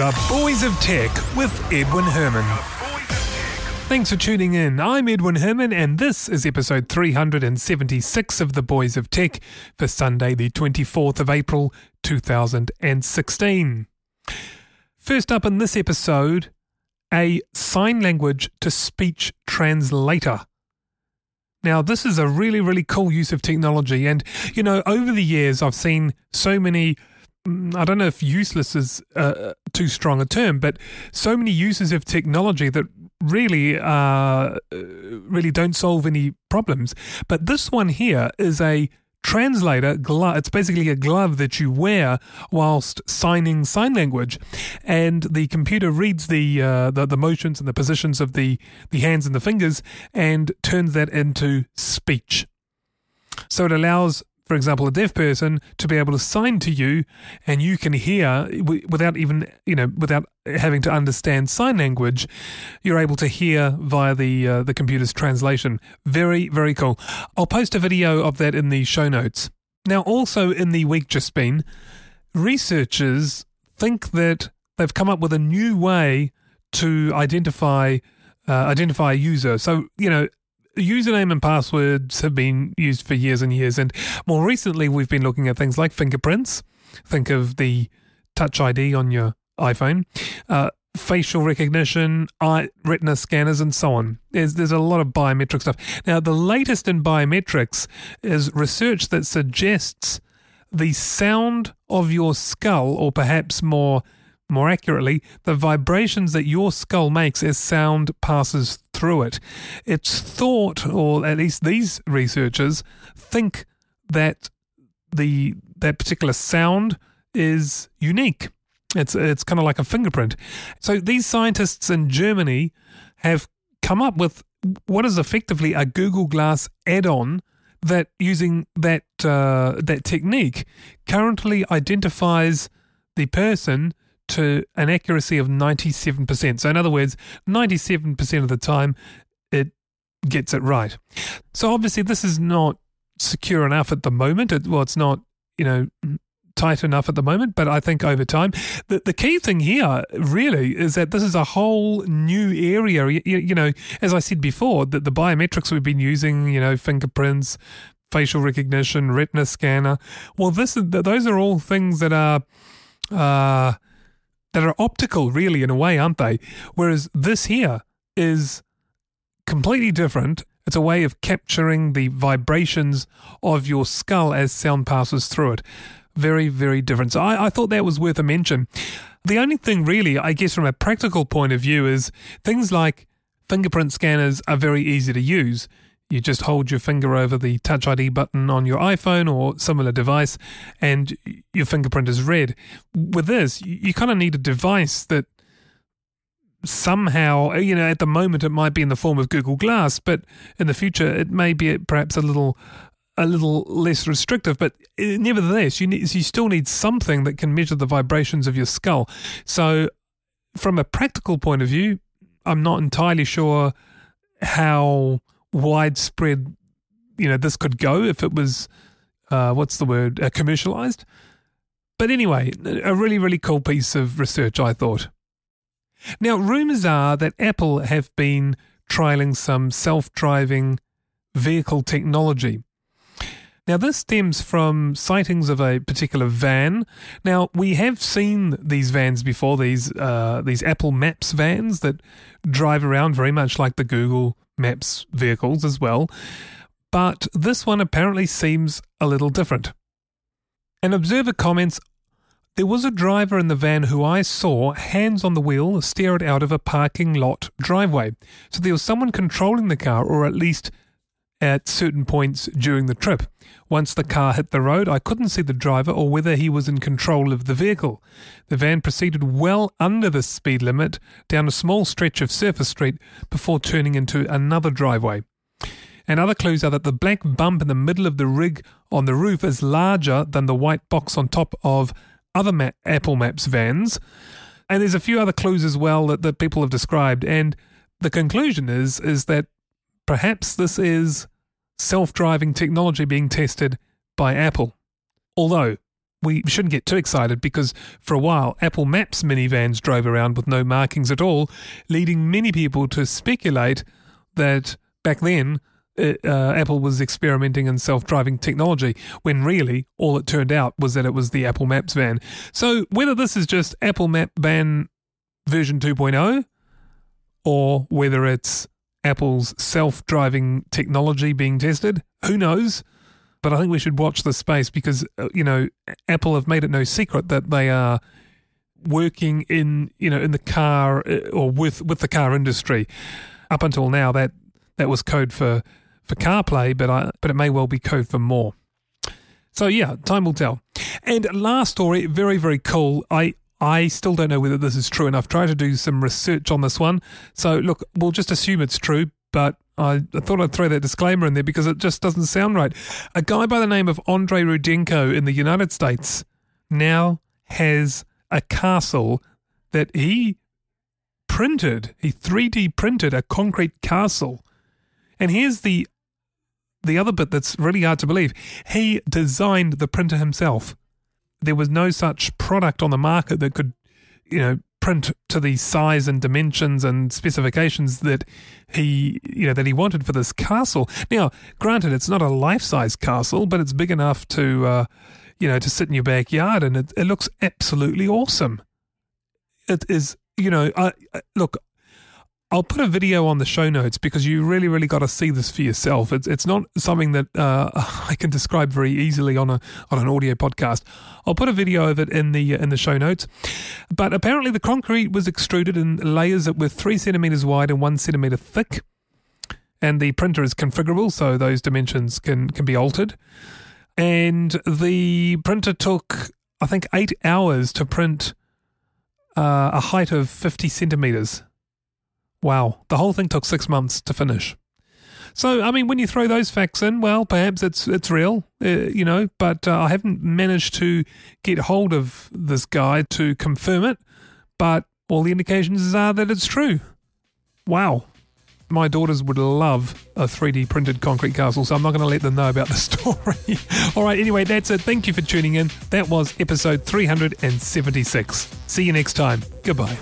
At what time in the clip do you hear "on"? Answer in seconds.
88.94-89.10, 93.94-94.18, 188.50-188.66, 255.22-255.34, 278.90-279.04, 281.16-281.28, 346.50-346.62, 372.82-372.90, 393.26-393.38, 399.36-399.50, 399.90-400.00